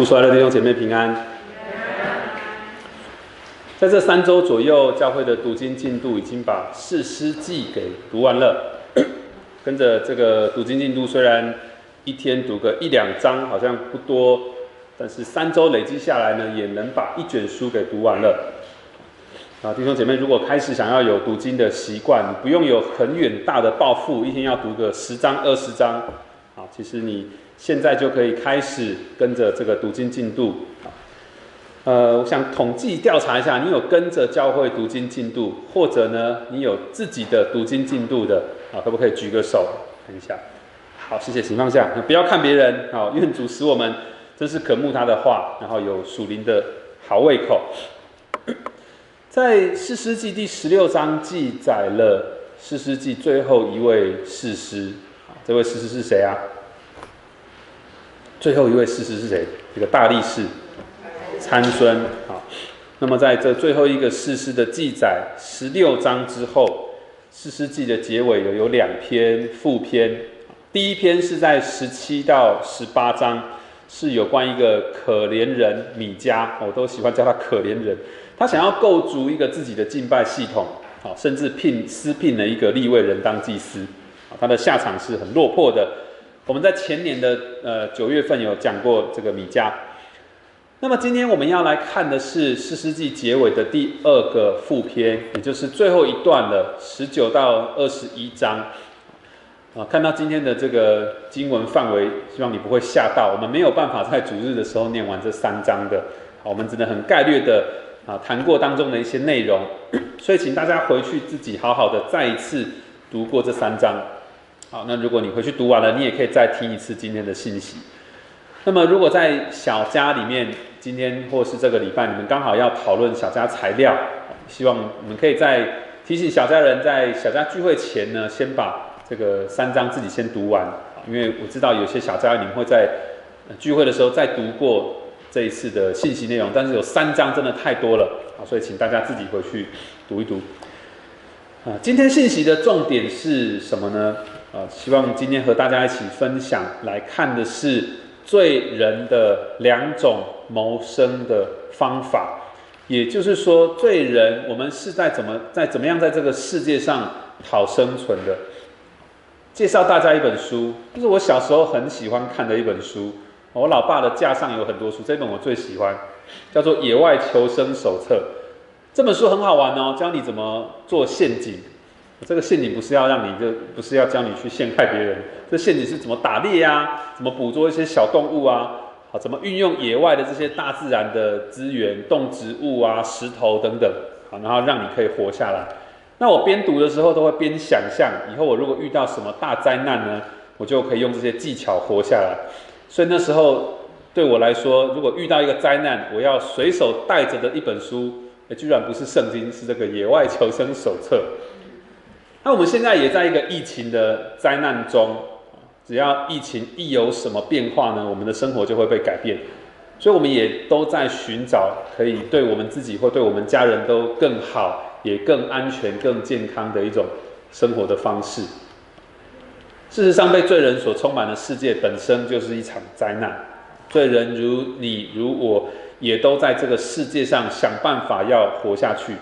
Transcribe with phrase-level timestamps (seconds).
[0.00, 1.14] 主所爱的弟兄姐妹平安。
[3.78, 8.80] 在这三周左右，教会的读经进度已经把《四诗记》给读完了。
[9.62, 11.54] 跟着这个读经进度，虽然
[12.04, 14.40] 一天读个一两章，好像不多，
[14.96, 18.54] 但是三周累积下来呢，也能把一卷书给读完了。
[19.60, 26.02] 啊，弟兄姐妹，如果开始想要有读经的习惯，不用有很远大的抱负，一天要读个十章二十章。
[26.56, 27.26] 啊，其实你
[27.60, 30.54] 现在就可以开始跟着这个读经进度。
[31.84, 39.66] 呃，我想统计调查一下，你有跟着教会读经进度，或者呢，你有自己的读经进度的，啊，可不可以举个手
[40.06, 40.38] 看一下？
[40.96, 42.88] 好，谢谢，请放下，不要看别人。
[42.90, 43.94] 好，愿主使我们
[44.38, 46.64] 真是渴慕他的话，然后有属灵的
[47.06, 47.60] 好胃口。
[49.28, 54.92] 在四世纪第十六章记载了四世纪最后一位士师，
[55.46, 56.36] 这位士师是谁啊？
[58.40, 59.44] 最后一位士师是谁？
[59.74, 60.42] 这个大力士
[61.38, 61.94] 参孙。
[62.26, 62.40] 啊，
[62.98, 66.88] 那么在这最后一个士师的记载十六章之后，
[67.30, 70.22] 四世纪的结尾有有两篇副篇，
[70.72, 73.42] 第一篇是在十七到十八章，
[73.90, 77.94] 是有关一个可怜人米迦，我都喜欢叫他可怜人。
[78.38, 80.66] 他想要构筑一个自己的敬拜系统，
[81.02, 83.84] 好，甚至聘私聘了一个立位人当祭司，
[84.40, 85.86] 他的下场是很落魄的。
[86.50, 89.70] 我们在前年的呃九月份有讲过这个米迦。
[90.80, 98.66] 那么今天我们要来看的是四世纪结尾的第二个副篇，也就是最后一段了，十九到二十一章。
[99.76, 103.32] 啊，看到今天的这个经文范围，希望你不会吓到。
[103.32, 106.02] 我们没有办法在主日的时候念完这三章的，
[106.42, 107.64] 好，我们只能很概略的。
[108.06, 109.60] 啊，谈过当中的一些内容，
[110.18, 112.66] 所以请大家回去自己好好的再一次
[113.08, 114.02] 读过这三章。
[114.72, 117.78] 好，那如果你回去读完了，你也可以再听一次今天的信息。
[118.62, 120.46] 那么，如果在小家里面，
[120.78, 123.92] 今天或是这个礼拜，你们刚好要讨论小家材料，
[124.46, 125.66] 希望你们可以在
[126.06, 130.64] 提醒小家人在小家聚会前呢，先把这个三章自己先读完，
[131.08, 132.88] 因为我知道有些小家你们会在
[133.58, 134.96] 聚会的时候再读过。
[135.32, 139.66] 这一次的信息内容，但是有三章真的太多了啊，所以请大家自己回去
[140.08, 140.40] 读一读。
[141.64, 144.16] 啊，今天信息的重点是什么呢？
[144.52, 147.88] 啊，希望今天和大家一起分享来看的是
[148.24, 152.40] 罪人的两种谋生的方法，
[152.88, 157.12] 也就是说，罪人我们是在怎么在怎么样在这个世界上
[157.48, 158.36] 讨生存的。
[159.54, 163.12] 介绍大家一本书，就是我小时候很喜欢看的一本书。
[163.52, 165.96] 我老爸的架上有很多书，这本我最喜欢，
[166.52, 168.14] 叫做《野外求生手册》。
[168.92, 171.60] 这本书很好玩哦，教你怎么做陷阱。
[172.26, 175.16] 这个陷阱不是要让你就不是要教你去陷害别人，
[175.50, 178.72] 这陷阱是怎么打猎啊，怎么捕捉一些小动物啊，
[179.10, 183.90] 好，怎么运用野外的这些大自然的资源，动植物啊、石头等等，
[184.30, 185.66] 好，然后让你可以活下来。
[186.18, 190.20] 那我边读的时候都会边想象，以后我如果遇到什么大灾难呢，
[190.58, 192.36] 我就可以用这些技巧活下来。
[192.90, 193.78] 所以那时候
[194.12, 198.12] 对我来说，如果遇到一个灾难，我要随手带着的一本书，
[198.58, 201.16] 居然不是圣经，是这个《野外求生手册》。
[202.42, 205.16] 那我们现在也在一个疫情的灾难中，
[205.86, 209.38] 只要疫情一有什么变化呢，我们的生活就会被改变。
[209.98, 217.04] 所以我们也都在寻找可以对我们自己或对我们家人都更好、也更安全、更健康的一种
[217.52, 218.40] 生活的方式。
[219.90, 223.44] 事实上，被罪人所充满的世界本身就是一场灾难。
[223.90, 225.68] 罪人如你如我，
[225.98, 229.12] 也都在这个世界上想办法要活下去。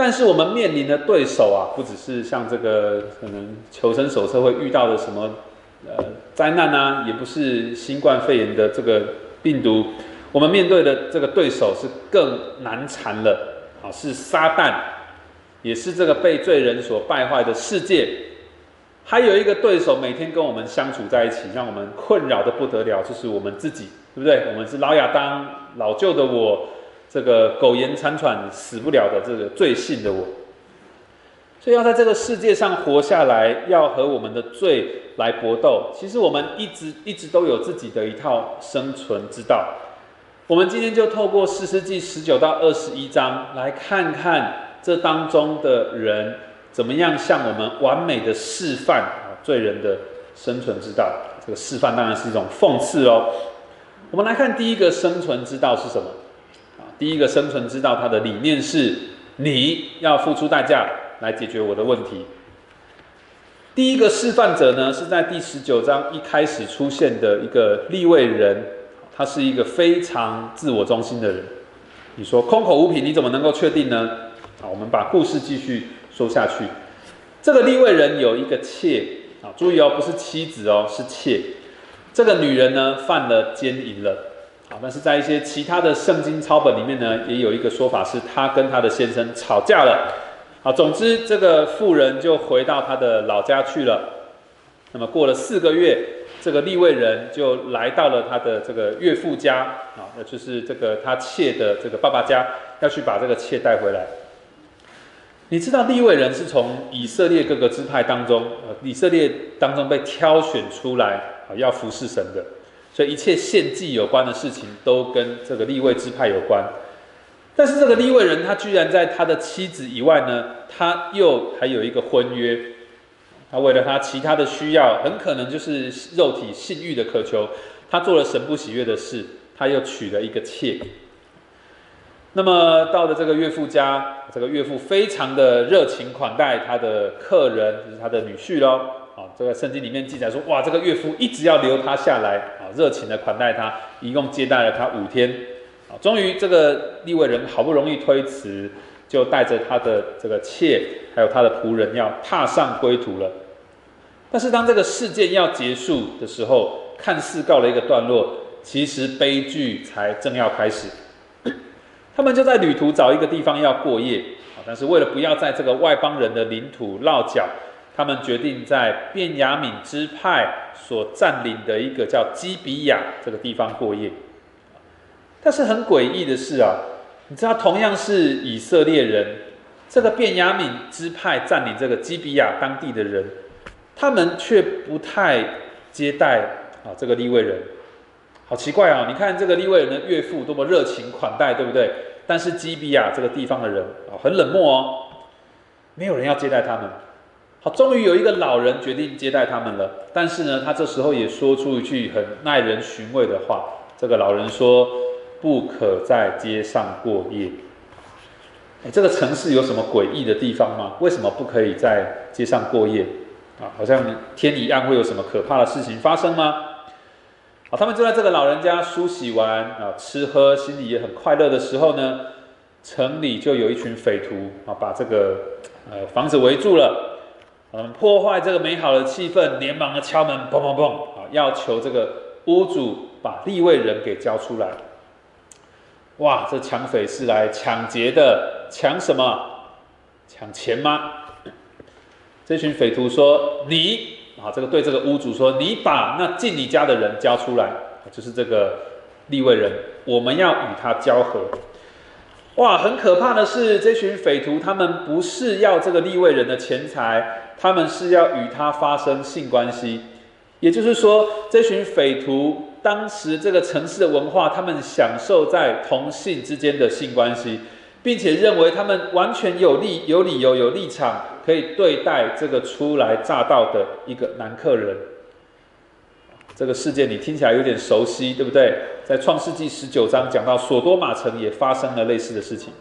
[0.00, 5.28] 但是，我们面临的对手啊，不只是像这个可能求生手册会遇到的什么
[5.88, 6.04] 呃
[6.34, 9.02] 灾难啊，也不是新冠肺炎的这个
[9.42, 9.86] 病毒。
[10.30, 14.72] 我们面对的这个对手是更难缠了啊，是撒旦，
[15.62, 18.08] 也是这个被罪人所败坏的世界。
[19.04, 24.44] 还有一个对手每天跟我们相处在一起，让我们困扰的不得了，就是我们自己，对不对？
[24.52, 25.44] 我们是老亚当、
[25.76, 26.68] 老旧的我，
[27.10, 30.26] 这个苟延残喘、死不了的这个罪性的我。
[31.60, 35.90] 所以要在这个世界上活下来，要和我们的罪来搏斗。
[35.94, 39.74] 其实我们一直一直都有自己的一套生存之道。
[40.46, 46.34] 我们今天就透过四世纪十九到二十一章，来看看这当中的人。
[46.70, 49.96] 怎么样向我们完美的示范啊罪人的
[50.36, 51.10] 生存之道？
[51.44, 53.32] 这个示范当然是一种讽刺哦。
[54.12, 56.08] 我们来看第一个生存之道是什么？
[56.98, 58.96] 第一个生存之道，它的理念是
[59.36, 60.88] 你要付出代价
[61.20, 62.26] 来解决我的问题。
[63.74, 68.64] 第一个示范者呢，是在第十九章一开始出现的一个立位人，
[69.16, 71.44] 他是一个非常自我中心的人。
[72.16, 74.10] 你说空口无凭，你怎么能够确定呢？
[74.60, 76.64] 啊，我们把故事继续说下去。
[77.40, 79.04] 这个立位人有一个妾
[79.40, 81.40] 啊，注意哦，不是妻子哦，是妾。
[82.12, 84.37] 这个女人呢犯了奸淫了，
[84.70, 90.14] 啊，但是在一些其他的圣经抄本里面呢，也有一个说法是他跟他的先生吵架了。
[90.62, 94.14] 好，总之这个妇人就回到她的老家去了。
[94.92, 95.98] 那么过了四个月，
[96.40, 99.58] 这个立位人就来到了他的这个岳父家
[99.96, 102.46] 啊，那就是这个他妾的这个爸爸家，
[102.80, 104.06] 要去把这个妾带回来。
[105.50, 112.44] 你知道立位人是从以色列各个支派当中，呃，以色列当中被挑选出来啊，要服侍神的，
[112.98, 116.64] 所以一切献祭有关的事情都跟这个立位支派有关。
[117.54, 122.58] 但是这个立位人他居然在他的妻子以外呢，他又还有一个婚约。
[123.52, 127.48] 他为了他其他的需要，很可能就是肉体性欲的渴求，
[127.88, 129.24] 他做了神不喜悦的事，
[129.56, 130.80] 他又娶了一个妾。
[132.32, 138.80] 那么到了这个岳父家，这个岳父非常的热情款待他的客人，就是他的女婿喽。
[139.18, 145.28] 啊，这个圣经里面记载说，哇，这个岳父一直要留他下来，啊，热情的款待他，一共接待了他五天。
[145.90, 148.70] 啊，终于这个利未人好不容易推辞。
[149.08, 150.82] 就带着他的这个妾，
[151.14, 153.32] 还有他的仆人，要踏上归途了。
[154.30, 160.88] 但是当这个事件要结束的时候，看似告了一个段落，其实悲剧才正要开始。
[162.14, 164.18] 他们就在旅途找一个地方要过夜
[164.54, 167.48] 啊，但是为了不要在这个外邦人的领土落脚，
[167.98, 174.08] 他们决定在便雅悯支派所占领的一个叫基比亚这个地方过夜。
[175.42, 176.76] 但是很诡异的是啊。
[177.30, 179.36] 你知道，同样是以色列人，
[179.86, 183.22] 这个便雅悯支派占领这个基比亚当地的人，
[183.94, 185.44] 他们却不太
[185.92, 186.38] 接待
[186.84, 187.58] 啊这个利未人，
[188.46, 189.04] 好奇怪啊！
[189.06, 191.90] 你看这个利未人的岳父多么热情款待，对不对？
[192.26, 194.94] 但是基比亚这个地方的人啊，很冷漠哦，
[195.96, 196.88] 没有人要接待他们。
[197.60, 203.64] 好，终于有一个老人决定接待他们了，但是呢，他这时候也说出一句很耐人寻味的话。
[203.98, 204.88] 这个老人说。
[205.40, 207.48] 不可在街上过夜。
[208.84, 210.94] 哎，这个城市有什么诡异的地方吗？
[210.98, 213.06] 为什么不可以在街上过夜？
[213.60, 214.02] 啊，好像
[214.34, 216.64] 天一暗会有什么可怕的事情发生吗？
[217.70, 222.18] 好，他们就在这个老人家梳洗完啊，吃喝，心里也很快乐的时候呢，
[222.82, 225.36] 城里就有一群匪徒啊，把这个
[225.88, 227.07] 呃房子围住了，
[227.72, 232.12] 嗯，破坏这个美好的气氛，连忙的敲门，砰砰砰，啊，要求这个
[232.46, 234.68] 屋主把立位人给交出来。
[236.16, 239.38] 哇，这抢匪是来抢劫的，抢什么？
[240.26, 241.12] 抢钱吗？
[242.46, 247.70] 这群匪徒说：“你啊，这个对这个屋主说，你把那进你家的人交出来，
[248.10, 248.78] 就是这个
[249.26, 249.70] 立位人，
[250.06, 251.42] 我们要与他交合。”
[252.58, 260.00] 哇，很可怕的是，这群匪徒他们不是要这个立位人的钱财，他们是要与他发生性关系。
[260.58, 262.64] 也就是说，这群匪徒。
[262.80, 267.60] 当时这个城市的文化，他们享受在同性之间的性关系，
[268.04, 274.96] 并且认为他们完全有利、有理由、有立场，可以对待这个初来乍到的一个男客人。
[276.58, 278.74] 这个事件你听起来有点熟悉，对不对？
[279.04, 282.72] 在创世纪十九章讲到，索多玛城也发生了类似的事情。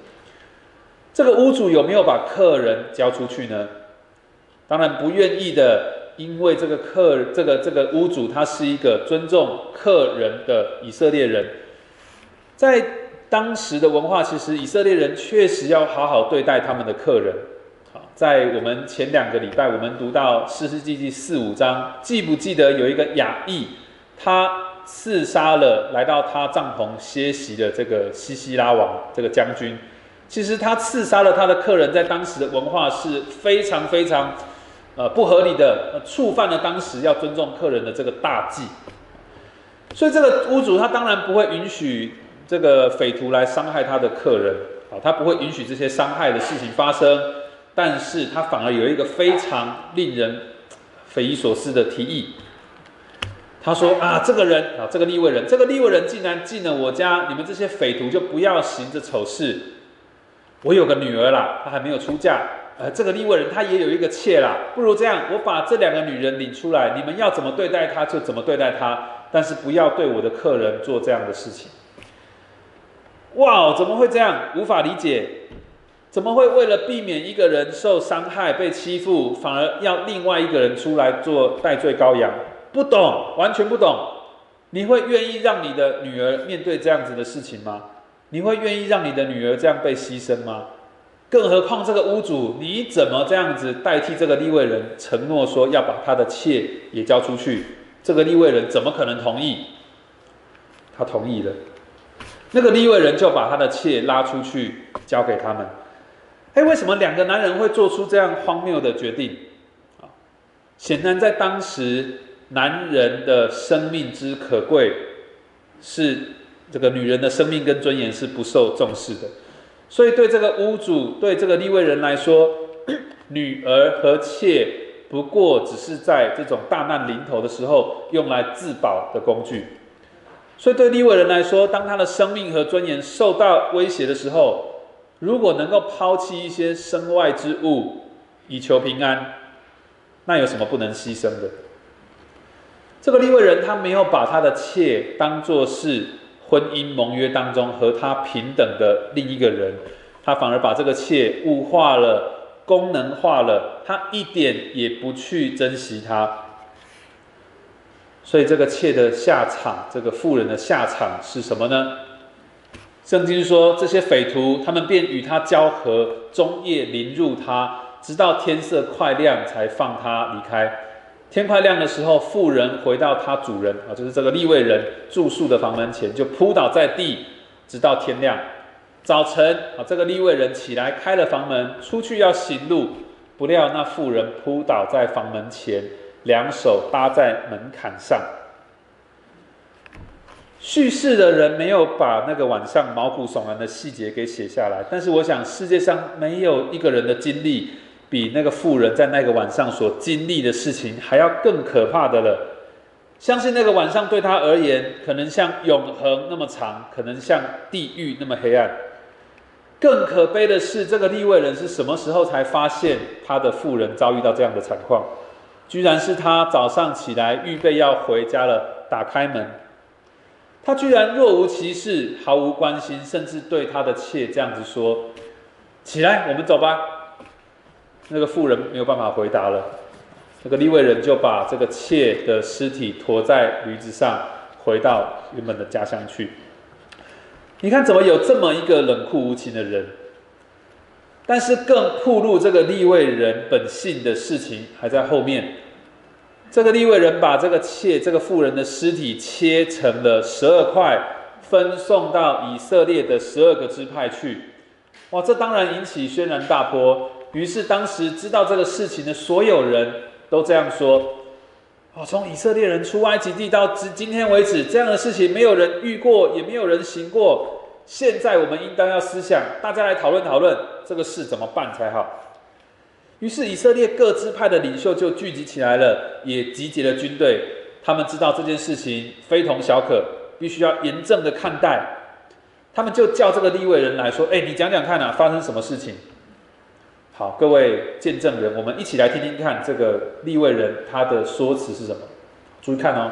[1.14, 3.68] 这个屋主有没有把客人交出去呢？
[4.68, 5.94] 当然不愿意的。
[6.18, 11.46] 因为这个客，这个这个屋主，他是一个尊重客人的以色列人，
[12.56, 12.84] 在
[13.30, 17.36] 当时的文化，其实以色列人确实要好好对待他们的客人。
[18.18, 23.68] 在我们前两个礼拜，我们读到四世纪第四五章，记不记得有一个雅裔，
[24.18, 24.50] 他
[24.86, 29.78] 刺杀了来到他帐篷歇息的这个西西拉王这个将军？
[30.28, 34.34] 其实他刺杀了他的客人，在当时的文化是非常非常。
[34.96, 38.64] 呃，不合理的，触犯了当时要尊重客人的这个大忌，
[39.94, 42.16] 所以这个屋主他当然不会允许
[42.48, 44.56] 这个匪徒来伤害他的客人，
[44.90, 47.22] 啊，他不会允许这些伤害的事情发生，
[47.78, 50.42] 但是他反而有一个非常令人
[51.06, 52.34] 匪夷所思的提议，
[53.62, 59.60] 他说啊，这个人啊，这个立位人，这个立位人竟然进了我家，你们这些匪徒就不要行这丑事，
[60.64, 62.42] 我有个女儿啦，她还没有出嫁。
[62.80, 71.70] 呃，这个立位人他也有一个妾啦，不如这样，我把这两个女人领出来，你们要怎么对待她就怎么对待她，但是不要对我的客人做这样的事情。
[73.36, 74.50] 哇，怎么会这样？
[74.56, 75.37] 无法理解，
[76.10, 82.32] 怎么会为了避免一个人受伤害、被欺负，反而要另外一个人出来做代罪羔羊？
[82.72, 83.96] 不懂，完全不懂。
[84.72, 87.84] 你会愿意让你的女儿面对这样子的事情吗？
[88.30, 90.66] 你会愿意让你的女儿这样被牺牲吗？
[91.30, 97.66] 更何况这个屋主，你怎么这样子代替这个立位人承诺说要把他的妾也交出去？
[98.02, 99.66] 这个立位人怎么可能同意？
[100.98, 101.52] 他同意了，
[102.52, 105.66] 那个立位人就把他的妾拉出去交给他们。
[106.54, 109.38] 哎，为什么两个男人会做出这样荒谬的决定？
[110.02, 110.10] 啊，
[110.78, 114.94] 显然在当时，男人的生命之可贵，
[115.82, 116.18] 是
[116.72, 119.22] 这个女人的生命跟尊严是不受重视的。
[119.90, 122.50] 所以，对这个屋主，对这个立位人来说，
[123.30, 124.68] 女儿和妾
[125.10, 129.66] 不过只是在这种大难临头的时候用来自保的工具。
[130.58, 134.67] 所以，对立位人来说，当他的生命和尊严受到威胁的时候，
[135.20, 138.06] 如果能够抛弃一些身外之物
[138.48, 139.34] 以求平安，
[140.26, 141.50] 那有什么不能牺牲的？
[143.02, 146.08] 这个立位人他没有把他的妾当作是。
[146.50, 149.74] 婚姻盟约当中和他平等的另一个人，
[150.24, 156.46] 他反而把这个妾物化了、功能化了，他一点也不去珍惜他。
[158.24, 161.98] 所以这个妾的下场，这个妇人的下场是什么呢？
[163.08, 170.70] 圣经说，这些匪徒他们便与他交合，终夜凌辱他，直到天色快亮才放他离开。
[171.32, 177.26] 天快亮的时候，妇人回到他主人啊，就是这个立位人住宿的房门前，就扑倒在地，
[177.66, 178.38] 直到天亮。
[179.04, 182.90] 早晨啊，这个立位人起来开了房门，出去要行路，
[183.38, 185.82] 不料那妇人扑倒在房门前，
[186.24, 188.20] 两手搭在门槛上。
[190.60, 197.72] 叙事的人没有把那个晚上毛骨悚然的细节给写下来，但是我想世界上没有一个人的经历。
[198.10, 202.40] 比那个妇人在那个晚上所经历的事情还要更可怕的了。
[203.20, 208.72] 相信那个晚上对他而言，可能像永恒那么长，可能像地狱那么黑暗。
[209.78, 215.04] 更可悲的是，这个立位人是什么时候才发现他的妇人遭遇到这样的惨况？
[215.68, 219.52] 居然是他早上起来预备要回家了，打开门，
[220.68, 225.06] 他居然若无其事，毫无关心，甚至对他的妾这样子说
[225.86, 226.78] ：“起来，我们走吧。”
[228.10, 229.64] 那个妇人没有办法回答了，
[230.44, 234.22] 那个利未人就把这个妾的尸体驮在驴子上，
[234.66, 236.32] 回到原本的家乡去。
[237.62, 239.86] 你看，怎么有这么一个冷酷无情的人？
[241.26, 245.54] 但是更暴露这个利未人本性的事情还在后面。
[246.50, 250.98] 这个利未人把这个妾、这个妇人的尸体切成了十二块，
[251.42, 254.42] 分送到以色列的十二个支派去。
[255.12, 257.12] 哇，这当然引起轩然大波。
[257.34, 259.94] 于是，当时知道这个事情的所有人
[260.30, 261.16] 都这样说
[261.94, 267.66] ：“哦，从以色列人出埃及地到今今天为止，这样的事情没有人遇过，也没有人行过。
[267.86, 272.24] 现在我们应当要思想，大家来讨论讨论这个事怎么办才好。”
[273.20, 277.42] 于是，以色列各支派的领袖就聚集起来了，也集结了军队。
[277.84, 280.04] 他们知道这件事情非同小可，
[280.38, 281.98] 必须要严正的看待。
[282.76, 285.96] 他们就叫这个立位人来说：“哎，你讲讲看啊，发生什么事情？”
[287.18, 292.02] 好，各位见证人，我们一起来听听看这个立位人他的说辞是什么。
[292.62, 293.12] 注意看哦，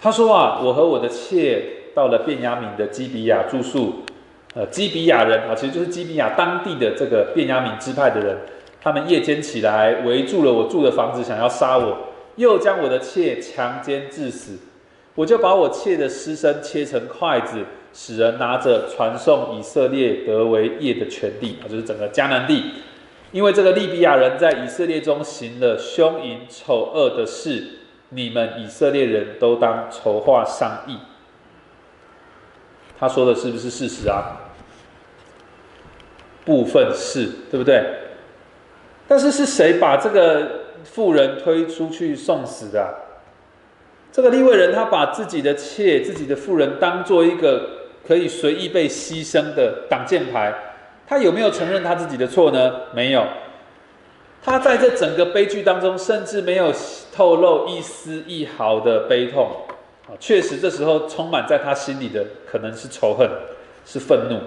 [0.00, 4.04] 他说啊，我和我的妾到了便雅敏的基比亚住宿。
[4.54, 8.36] 呃，基比亚人啊，其实就是基比亚当地的这个便雅敏支派的人，
[8.80, 11.98] 他们夜间起来围住了我住的房子，想要杀我，
[12.36, 14.58] 又将我的妾强奸致死。
[15.14, 17.64] 我就把我妾的尸身切成筷子。
[17.92, 22.66] 使人拿着传送以色列得为业的权利啊，就是整个迦南地。
[23.32, 30.98] 因为这个利比亚人在以色列中行了凶淫丑恶的事，你们以色列人都当筹划商议。
[32.96, 34.38] 他说的是不是事实啊？
[36.44, 37.84] 部分是，对不对？
[39.10, 42.94] 但是是谁把这个妇人推出去送死的？
[44.12, 47.80] 这个立位人他把自己的妾、自己的妇人当做一个。
[48.02, 50.52] 可以随意被牺牲的挡箭牌，
[51.06, 52.72] 他有没有承认他自己的错呢？
[52.94, 53.24] 没有。
[54.42, 56.72] 他在这整个悲剧当中，甚至没有
[57.14, 59.50] 透露一丝一毫的悲痛。
[60.18, 63.30] 确实，这时候充满在他心里的可能是仇恨，
[63.84, 64.40] 是愤怒。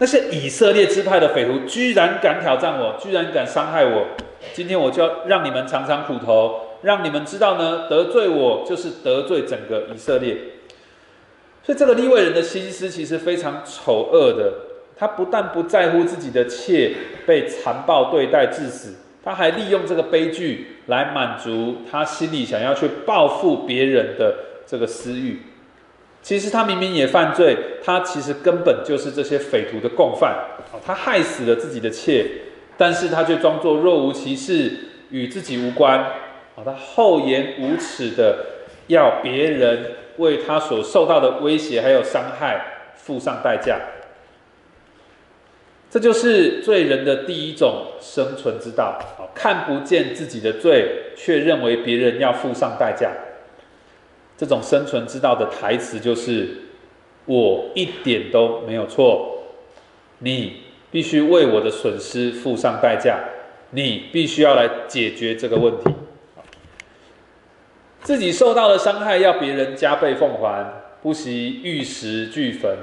[0.00, 4.06] 那些以色列支派的匪徒居然敢挑战我，居然敢伤害我，
[4.52, 10.36] 今天我就要让你们尝尝苦头，让你们知道呢，得罪我就是得罪整个以色列。
[11.64, 14.52] 所以这个利未人的心思其实非常丑恶的，
[14.96, 16.94] 他不但不在乎自己的妾
[17.26, 25.42] 被残暴对待致死，他还利用这个悲剧来满足他心里想要去报复别人的这个私欲。
[26.28, 30.36] 其实他明明也犯罪，他其实根本就是这些匪徒的共犯！
[30.84, 32.22] 他害死了自己的妾，
[32.76, 34.70] 但是他却装作若无其事，
[35.08, 35.98] 与自己无关
[36.54, 36.60] 啊！
[36.62, 38.44] 他厚颜无耻的
[38.88, 42.62] 要别人为他所受到的威胁还有伤害
[42.94, 43.80] 付上代价。
[45.90, 48.98] 这就是罪人的第一种生存之道！
[49.34, 53.10] 看不见自己的罪，却认为别人要付上代价。
[54.38, 56.48] 这种生存之道的台词就是
[57.26, 59.42] ：“我一点都没有错，
[60.20, 63.18] 你必须为我的损失付上代价，
[63.72, 65.90] 你必须要来解决这个问题。
[68.04, 70.64] 自己受到的伤害要别人加倍奉还，
[71.02, 72.76] 不惜玉石俱焚，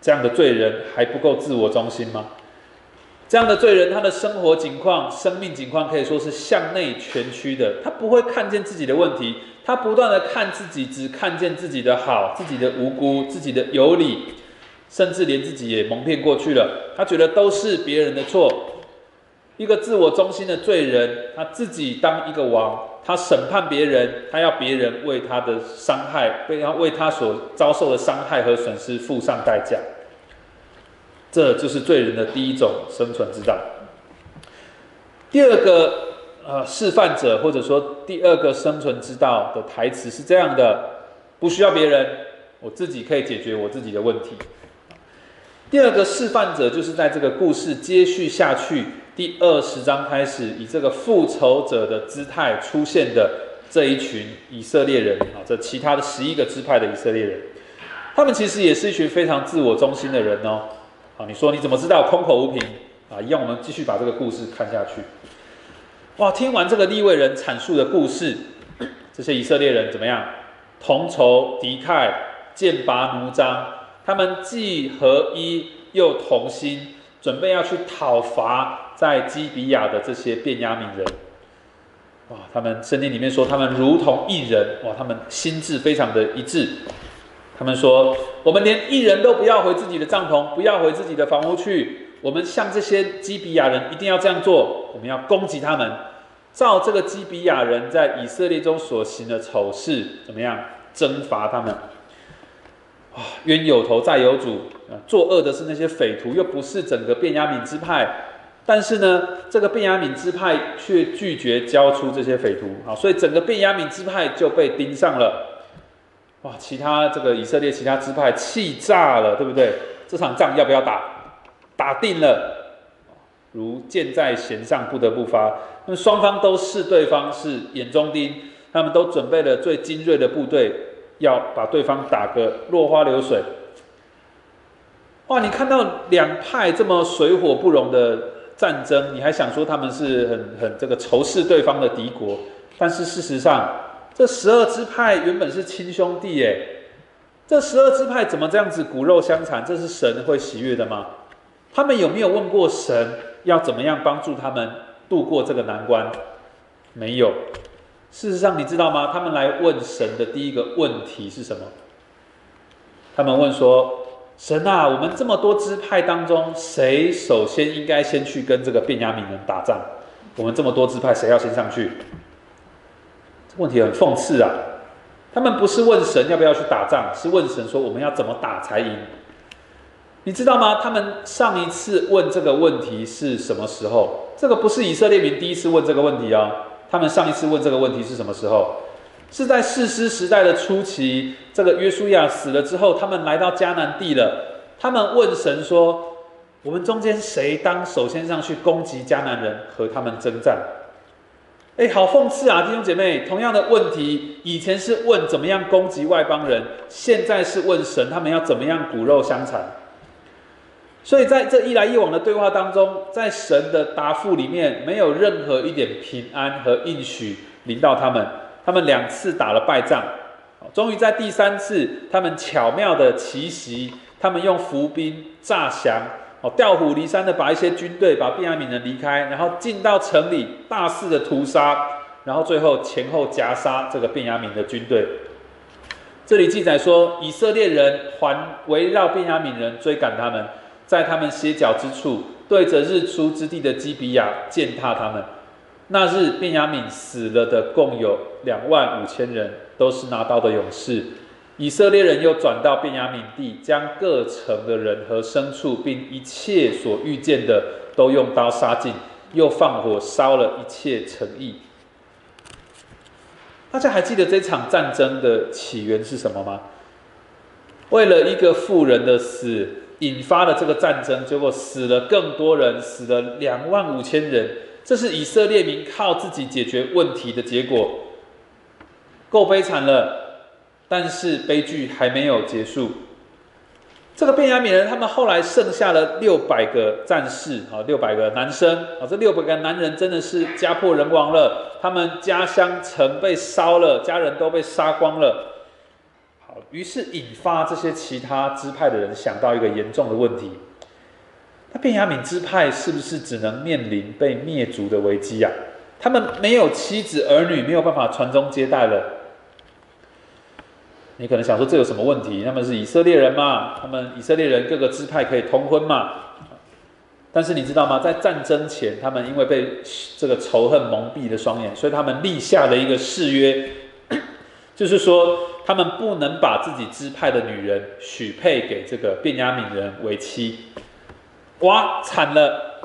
[0.00, 2.26] 这样的罪人还不够自我中心吗？
[3.28, 9.34] 这样的罪人，他的生活境况、生命境况可以说是向内蜷曲的，他不会看见自己的问题。”
[9.68, 14.20] 他不断的看自己，只看见自己的好，自己的无辜，自己的有理，
[14.88, 16.94] 甚至连自己也蒙骗过去了。
[16.96, 18.50] 他觉得都是别人的错。
[19.58, 29.76] 一个自我中心的罪人，他自己当一个王，他审判别人，他要别人为他的伤害，为他为他所遭受的伤害和损失付上代价。
[31.30, 33.58] 这就是罪人的第一种生存之道。
[35.30, 36.04] 第二个。
[36.50, 41.02] 呃，示范者或者说第二个生存之道的台词是这样的：
[41.38, 42.06] 不需要别人，
[42.60, 44.30] 我自己可以解决我自己的问题。
[45.70, 53.30] 第二个示范者就是在这个故事接续下去第二十章开始，以这个复仇者的姿态出现的
[53.70, 57.38] 这一群以色列人啊，这其他的十一个支派的以色列人，
[58.16, 60.62] 他们其实也是一群非常自我中心的人哦。
[61.18, 62.62] 好，你说你怎么知道空口无凭
[63.10, 63.18] 啊？
[63.20, 65.02] 一样，我们继续把这个故事看下去。
[66.18, 66.30] 哇！
[66.30, 68.36] 听完这个立位人阐述的故事，
[69.12, 70.24] 这些以色列人怎么样？
[70.78, 72.14] 同仇敌忾，
[72.54, 73.66] 剑拔弩张。
[74.06, 81.04] 他们既合一又同心，准备要去讨伐在基比亚的这些便雅悯人。
[82.28, 82.36] 哇！
[82.54, 84.76] 他们圣经里面说，他们如同一人。
[84.84, 84.94] 哇！
[84.96, 86.68] 他们心智非常的一致。
[87.58, 92.08] 他们说：“我们连一人都不要回自己的帐篷，不要回自己的房屋去。
[92.20, 94.90] 我们像这些基比亚人，一定要这样做。
[94.94, 95.90] 我们要攻击他们。”
[96.54, 100.58] 照这个基比亚人在以色列中所行的丑事，怎么样
[100.92, 101.72] 征伐他们？
[103.14, 104.98] 啊，冤有头债有主啊！
[105.06, 108.24] 作恶的是那些匪徒，又不是整个便雅悯支派。
[108.66, 115.47] 但是呢，这个便雅悯支派却拒绝交出这些匪徒啊，所以整个便雅悯支派就被盯上了。
[116.42, 119.72] 哇，其他这个以色列其他支派气炸了，对不对？
[120.06, 121.02] 这场仗要不要打？
[121.76, 122.76] 打定了，
[123.52, 125.52] 如箭在弦上，不得不发。
[125.86, 128.34] 那么双方都视对方是眼中钉，
[128.72, 130.72] 他们都准备了最精锐的部队，
[131.18, 133.42] 要把对方打个落花流水。
[135.26, 135.40] 哇！
[135.40, 138.18] 你看到两派这么水火不容的
[138.56, 142.38] 战争，你还想说他们是很很这个仇视对方的敌国？
[142.78, 143.68] 但是事实上，
[144.18, 146.66] 这十二支派原本是亲兄弟耶。
[147.46, 149.64] 这十二支派怎么这样子骨肉相残？
[149.64, 151.06] 这是神会喜悦的吗？
[151.72, 153.12] 他们有没有问过神
[153.44, 154.68] 要怎么样帮助他们？
[155.08, 156.10] 度过这个难关，
[156.94, 157.32] 没有。
[158.10, 159.10] 事实上，你知道吗？
[159.12, 161.62] 他们来问神的第一个问题是什么？
[163.14, 164.00] 他们问说
[164.36, 169.80] ：“神啊，我们这么多支派当中，谁首先应该先去跟这个便雅悯人打仗？
[170.34, 171.92] 我们这么多支派，谁要先上去？”
[173.58, 174.50] 问题很讽刺啊！
[175.34, 178.96] 他们不是问神要不要去打仗，是问神说：“我们要怎么打才赢？”
[180.24, 180.80] 你知道吗？
[180.82, 184.28] 他们上一次问这个问题是什么时候？
[184.36, 186.50] 这个不是以色列民第一次问这个问题啊！
[186.90, 188.76] 他们上一次问这个问题是什么时候？
[189.30, 194.62] 是在士师时代的初期，这个约书亚死了之后，他们来到迦南地了。
[194.80, 196.16] 他们问神说
[196.62, 200.58] ：“我们中间谁当首先上去攻击迦南人和他们征战？”
[201.78, 202.62] 哎，好讽刺啊！
[202.62, 209.60] 弟兄姐妹，同样的问题，以前是问怎么样攻击外邦人，现在是问神他们要怎么样骨肉相残。
[211.04, 218.26] 所以在这一来一往的对话当中，在神的答复里面，没有任何一点平安和应许临到他们。
[218.66, 220.02] 他们两次打了败仗，
[220.74, 226.02] 终于在第三次，他们巧妙的奇袭，他们用伏兵诈降，
[226.40, 231.86] 哦，调虎离山的把一些军队把便雅悯人离开，然后进到城里大肆的屠杀，
[232.24, 235.06] 然后最后前后夹杀这个便雅悯的军队。
[236.24, 240.46] 这里记载说，以色列人环围绕便雅悯人追赶他们。
[240.86, 245.22] 在他们歇脚之处，对着日出之地的基比亚践踏他们。
[245.88, 251.04] 那日，便雅悯死了的共有两万五千人，都是拿刀的勇士。
[251.58, 257.64] 以色列人又转到便雅悯地，将各城的人和牲畜，并一切所遇见的，
[257.96, 258.92] 都用刀杀尽，
[259.34, 261.56] 又放火烧了一切城邑。
[263.72, 266.60] 大家还记得这场战争的起源是什么吗？
[267.90, 269.68] 为了一个妇人的死，
[269.98, 274.58] 引发了这个战争，结果死了更多人，死了两万五千人。
[274.84, 277.98] 这是以色列民靠自己解决问题的结果，
[279.28, 280.27] 够悲惨了。
[280.88, 282.90] 但是悲剧还没有结束。
[284.16, 295.54] 这个便雅悯人，他们后来剩下了六百个战士，啊，六百个男生，啊，这六百个男人真的是家破人亡了，他们家乡城被烧了，家人都被杀光了。
[296.44, 300.50] 好，于是引发这些其他支派的人想到一个严重的问题：
[301.72, 305.48] 那便雅悯支派是不是只能面临被灭族的危机呀？
[306.00, 309.17] 他们没有妻子儿女，没有办法传宗接代了。
[311.18, 312.44] 你可能想说这有什么问题？
[312.44, 313.74] 他们是以色列人嘛？
[313.80, 316.12] 他们以色列人各个支派可以通婚嘛？
[317.32, 317.98] 但是你知道吗？
[317.98, 319.82] 在战争前，他们因为被
[320.16, 323.68] 这个仇恨蒙蔽了双眼，所以他们立下了一个誓约，
[324.74, 330.66] 就是说他们不能把自己支派的女人许配给这个便雅悯人为妻。
[331.60, 332.80] 哇，惨了！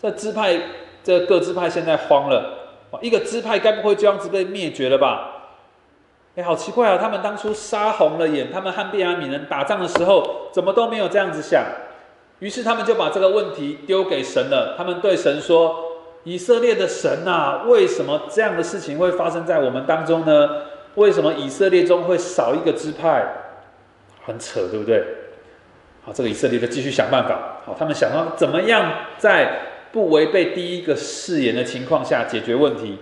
[0.00, 0.58] 这支派
[1.04, 5.27] 这各支派现在慌了，一个支派该不会这样子被灭绝了吧？
[6.38, 6.96] 哎，好奇怪啊！
[6.96, 11.64] 他们当初杀红了眼，他们和便雅悯人打仗的时候，怎么都没有这样子想。
[12.38, 14.76] 于是他们就把这个问题丢给神了。
[14.78, 15.74] 他们对神说
[16.22, 20.48] ：“以色列的神呐，为什么这样的事情会发生在我们当中呢？
[20.94, 23.26] 为什么以色列中会少一个支派？
[24.24, 25.02] 很扯，对不对？”
[26.06, 27.62] 好，这个以色列就继续想办法。
[27.66, 29.58] 好，他们想到怎么样在
[29.90, 32.96] 不违背第一个誓言的情况下解决问题。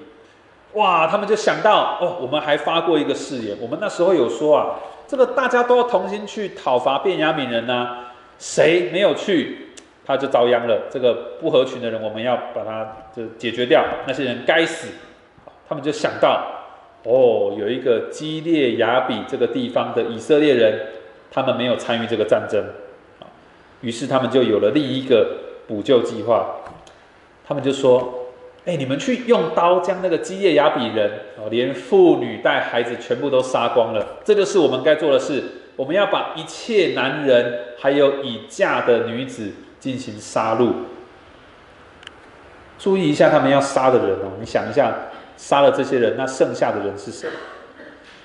[0.76, 4.76] 哇，他们就想到哦，我们还发过一个誓言，我们那时候有说啊，
[5.08, 7.96] 这个大家都要同心去讨伐便雅悯人呢，
[8.38, 9.70] 谁没有去，
[10.04, 10.82] 他就遭殃了。
[10.90, 14.88] 这个不合群的人，我们要把他就解决掉，那些人该死。
[15.66, 16.46] 他们就想到，
[17.04, 20.88] 哦，有一个基列雅比这个地方的以色列人，
[21.30, 22.62] 他们没有参与这个战争，
[23.80, 26.56] 于是他们就有了另一个补救计划，
[27.48, 28.25] 他们就说。
[28.66, 34.04] 哎，你们去用刀将那个基业雅比人哦，连妇女带孩子全部都杀光了。
[34.24, 35.42] 这就是我们该做的事。
[35.76, 40.72] 我们要把一切男人还有已嫁的女子进行杀戮。
[42.76, 44.92] 注意一下他们要杀的人哦，你想一下，
[45.36, 47.28] 杀了这些人，那剩下的人是谁？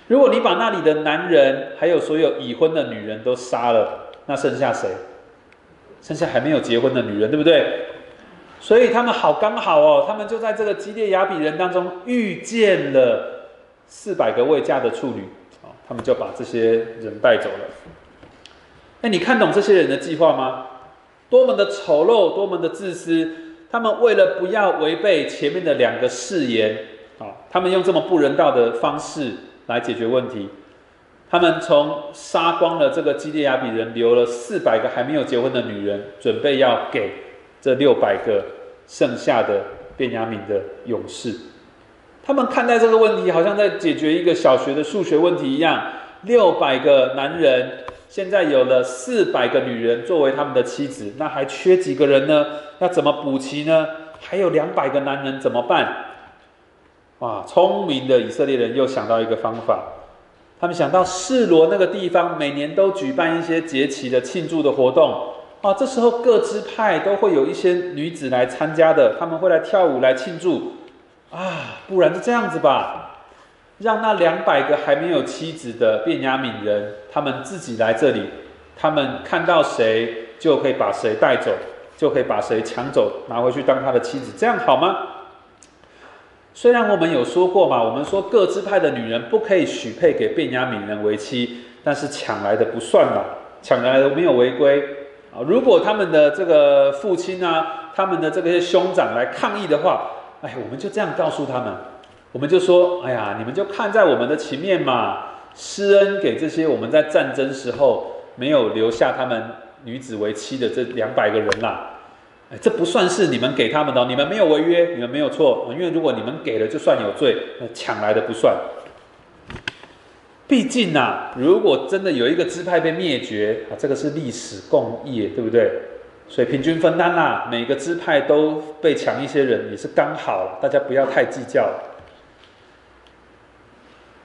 [0.08, 4.89] 如果你把那里的男人还有所有已婚的女人都杀了，那剩下谁？
[6.01, 7.90] 剩下还没有结婚的女人，对不对？
[8.62, 13.50] 所以他们好刚好哦，他们就在这个基列雅比人当中遇见了
[13.88, 15.24] 四百个未嫁的处女
[15.63, 17.65] 啊，他们就把这些人带走了。
[19.02, 20.67] 哎，你看懂这些人的计划吗？
[21.28, 23.28] 多么的丑陋，多么的自私！
[23.71, 26.78] 他们为了不要违背前面的两个誓言
[27.17, 29.32] 啊，他们用这么不人道的方式
[29.65, 30.50] 来解决问题。
[31.32, 37.12] 他们从杀光了这个基列雅比人，留了四百个还没有结婚的女人，准备要给。
[37.62, 38.43] 这六百个
[38.88, 39.62] 剩下的
[39.95, 41.34] 便雅悯的勇士，
[42.24, 45.82] 他们看待这个问题，好像在解决一个小学的数学问题一样。
[46.24, 52.45] 六百个男人现在有了四百个女人作为他们的妻子，那还缺几个人呢？
[52.80, 53.88] 要怎么补齐呢？
[54.19, 56.06] 还有两百个男人怎么办？
[57.19, 57.43] 哇！
[57.47, 59.84] 聪明的以色列人又想到一个方法，
[60.60, 65.34] 他们想到示罗那个地方，每年都举办一些节期的庆祝的活动。
[65.62, 70.74] 啊，这时候各支派都会有一些女子来参加的，他们会来跳舞来庆祝。
[71.30, 73.19] 啊，不然就这样子吧，
[73.78, 78.30] 让那两百个还没有妻子的便雅悯人，他们自己来这里，
[78.76, 81.52] 他们看到谁就可以把谁带走，
[81.95, 84.97] 就可以把谁抢走，拿回去当他的妻子，这样好吗？
[86.54, 93.24] 虽然我们有说过嘛，我们说各支派的女人不可以许配给便雅悯人为妻，但是抢来的不算嘛，
[93.62, 94.97] 抢来的没有违规。
[95.34, 101.74] 啊，如果他们的这个父亲啊，他们的这些兄长来抗议的话，哎，我们就这样告诉他们，
[102.34, 105.20] 我们就说，哎呀，你们就看在我们的情面嘛，
[105.56, 109.41] 施恩给这些我们在战争时候没有留下他们
[109.86, 111.91] 女子为妻的这两百个人啦，
[112.52, 118.54] 哎，这不算是你们给他们的，你们没有违约，你们没有错，因为如果你们给了，就算有罪，那抢来的不算。
[120.52, 125.72] 毕竟呐，如果真的有一个支派被灭绝啊，这个是历史共业，对不对？
[126.28, 131.70] 所以平均分担啦，每个支派都被抢一些人，也是刚好，大家不要太计较。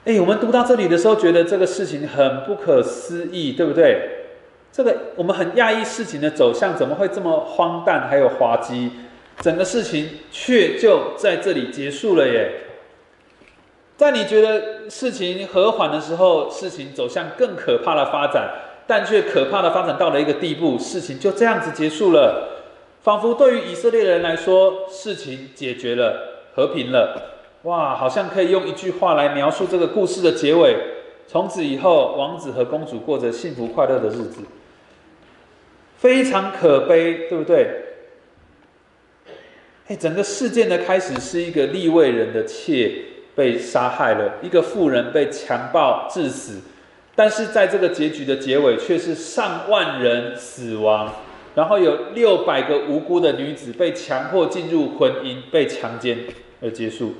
[0.03, 4.25] 哎，我们读到这里的时候，觉得这个事情很不可思议，对不对？
[4.73, 8.91] 这个我们很讶异事情的走向怎么会这么荒诞，还有滑稽？
[9.39, 12.51] 整个事情却就在这里结束了耶！
[13.97, 18.47] 在你觉得事情和缓的时候，事情走向更可怕的发展，
[18.85, 22.47] 但却可怕的发展到了一个地步，事情就这样子结束了，
[23.01, 27.33] 仿佛对于以色列人来说，事情解决了，和平了。
[27.63, 30.77] 哇，好像可以用一句话来描述这个故事的结尾：
[31.27, 34.41] 从此以后，王子和公主过着幸福快乐的日子。
[35.97, 37.67] 非常可悲，对不对？
[39.87, 42.91] 哎，整个事件的开始是一个立位人的妾
[43.37, 46.59] 被杀害了，一个妇人被强暴致死，
[47.15, 51.13] 但是在这个结局的结尾却是上万人死亡，
[51.53, 56.17] 然后有六百个无辜的女子被强迫进入婚姻，被强奸
[56.63, 57.13] 而结束。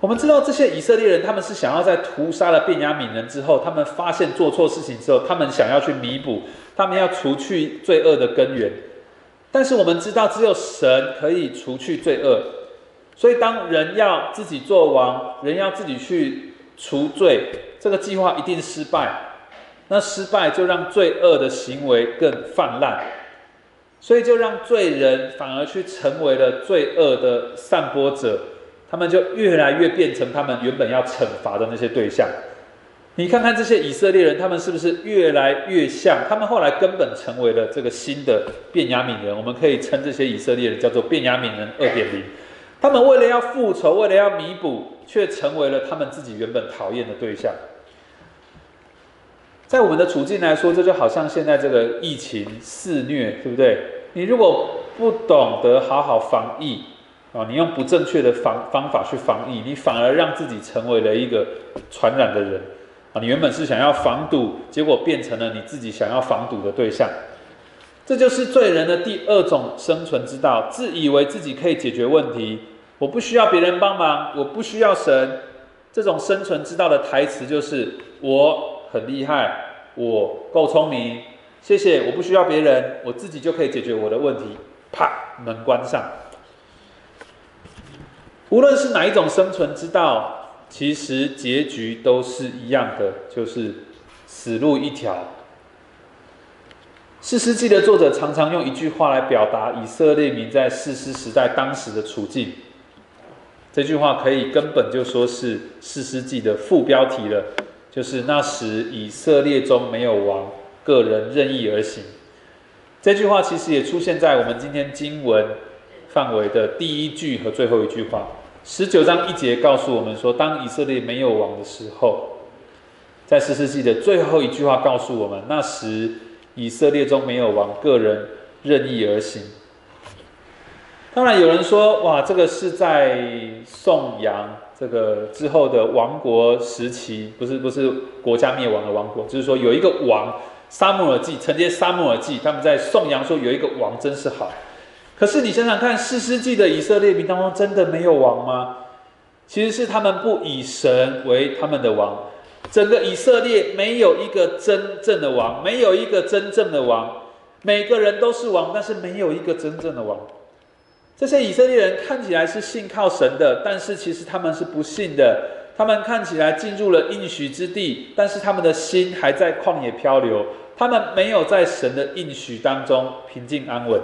[0.00, 6.42] 我们知道这些以色列人，他们是想要在屠杀了便雅悯人之后，他们发现做错事情之后，他们想要去弥补，
[6.74, 8.72] 他们要除去罪恶的根源。
[9.52, 12.42] 但是我们知道，只有神可以除去罪恶，
[13.14, 19.28] 所以当人要自己做王，人要自己去除罪，这个计划一定失败。
[19.88, 23.02] 那失败就让罪恶的行为更泛滥，
[24.00, 28.40] 所以就让罪人反而去成为了罪恶的散播者，
[28.90, 32.26] 他们就越来越变成他们原本要惩罚的那些对象。
[33.16, 36.20] 你看看这些以色列人，他们是不是越来越像？
[36.26, 39.36] 他们后来根本成为了这个新的便雅悯人。
[39.36, 42.22] 我们可以称这些以色列人叫做便雅悯人二点零。
[42.82, 47.52] 他们为了要复仇，为了要弥补，却成为了他们自己原本讨厌的对象。
[49.68, 53.78] 在我们的处境来说，这就好像现在这个疫情肆虐，对不对？
[54.14, 56.82] 你如果不懂得好好防疫
[57.32, 61.46] 啊，你用不正确的防方法去防疫，你反而让自己成为了一个
[61.88, 62.60] 传染的人。
[63.12, 67.08] 啊，你原本是想要防堵，结果变成了你自己想要防堵的对象。
[68.04, 72.58] 这就是罪人的第二种生存之道，自以为自己可以解决问题，
[73.02, 75.40] 我不需要别人帮忙，我不需要神。
[75.92, 79.56] 这种生存之道的台词就是我很厉害，
[79.96, 81.20] 我够聪明，
[81.60, 84.44] 谢谢，我不需要别人，我自己就可以解决我的问题。
[84.92, 86.12] 啪，门关上。
[88.50, 90.38] 无论是哪一种生存之道。
[90.68, 93.74] 其实结局都是一样的，就是
[94.26, 95.34] 死路一条。
[97.20, 102.52] 四世纪的作者常常用一句话来表达以色列民在四世时代当时的处境。
[103.72, 107.42] 这句话可以根本就说是四世纪的副标题了，
[107.90, 110.50] 就是那时以色列中没有王，
[110.84, 112.04] 个人任意而行。
[113.00, 115.46] 这句话其实也出现在我们今天经文
[116.08, 118.28] 范围的第一句和最后一句话。
[118.62, 122.28] 十九章一节告诉我们说，当以色列没有王的时候，
[123.26, 126.12] 在四世纪的最后一句话告诉我们，那时
[126.54, 128.28] 以色列中没有王，个人
[128.62, 129.42] 任意而行。
[131.14, 133.28] 当然有人说，哇，这个是在
[133.66, 137.90] 宋阳这个之后的亡国时期，不是不是
[138.22, 144.50] 国家灭亡的亡国，就是说有一个王，沙姆尔记承接沙姆尔记，他们在宋阳说有一个王真是好。
[145.14, 148.78] 可是你想想看，四世纪的以色列民当中真的没有王吗？
[149.46, 152.30] 其实是他们不以神为他们的王，
[152.70, 157.18] 整个以色列没有一个真正的王，没有一个真正的王，
[157.60, 160.18] 每个人都是王，但是没有一个真正的王。
[161.22, 165.40] 这些以色列人看起来是信靠神的，但是其实他们是不信的。
[165.76, 170.44] 他们看起来进入了应许之地，但是他们的心还在旷野漂流，
[170.76, 174.00] 他们没有在神的应许当中平静安稳。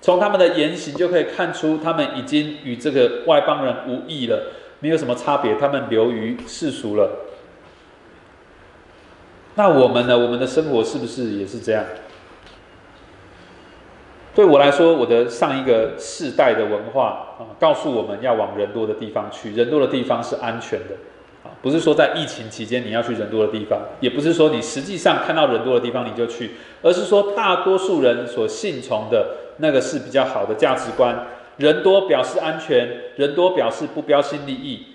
[0.00, 4.44] 从他们的言行就可以看出，他们已经与这个外邦人无异了，
[4.80, 5.54] 没有什么差别。
[5.56, 7.10] 他们流于世俗了。
[9.54, 10.18] 那我们呢？
[10.18, 11.84] 我们的生活是不是也是这样？
[14.38, 20.94] 对我来说，我的上一个世代的文化啊，告诉我们要往人多的地方去，人多的地方是安全的
[21.42, 29.26] 啊，不是说在疫情期间你要去人多的地方，也不是说你实际上看到人多的地方你就去，而是说大多数人所信从的。
[29.56, 34.86] 那个是比较好的价值观，人多表示安全，人多表示不标新立异。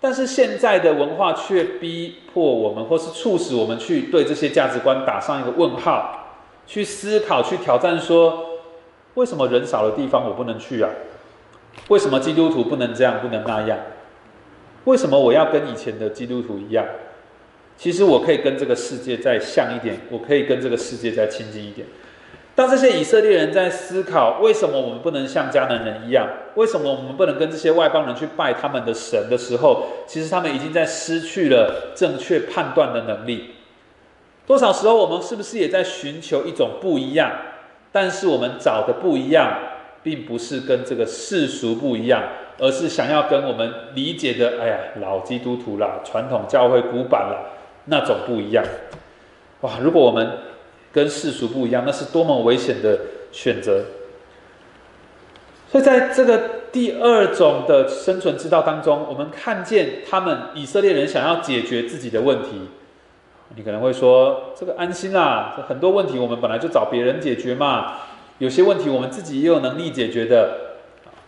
[0.00, 6.28] 但是现在的文化却逼迫我们，或是促使我们去对这些价值观打上一个问号，
[6.64, 8.51] 去思考、去挑战，说
[9.14, 10.90] 为什么人少的地方我不能去啊？
[11.88, 13.78] 为什么基督徒不能这样、不能那样？
[14.84, 16.84] 为什么我要跟以前的基督徒一样？
[17.76, 21.86] 其实我可以跟这个世界再像一点，我可以跟这个世界再亲近一点。
[22.54, 33.54] 当这些以色列人在思考为什么我们不能像迦南人一样，为什么我们不能跟这些外邦人去拜他们的神的时候，其实他们已经在失去了正确判断的能力。
[34.46, 37.32] 多少时候，我们是不是也在寻求一种不一样？
[37.92, 39.54] 但是我们找的不一样，
[40.02, 42.22] 并不是跟这个世俗不一样，
[42.58, 47.52] 而是想要跟我们理解的，哎呀，老基督徒啦，传统教会古板啦，
[47.84, 48.64] 那种不一样。
[49.60, 50.38] 哇，如果我们
[50.90, 52.98] 跟世俗不一样，那是多么危险的
[53.30, 53.84] 选择。
[55.70, 62.68] 所以在这个第二种的生存之道当中，我们看见他们以色列人想要解决自己的问题。
[63.54, 67.94] 你可能会说，这个安心啦，很多问题我们本来就找别人解决嘛。
[68.38, 70.78] 有些问题我们自己也有能力解决的，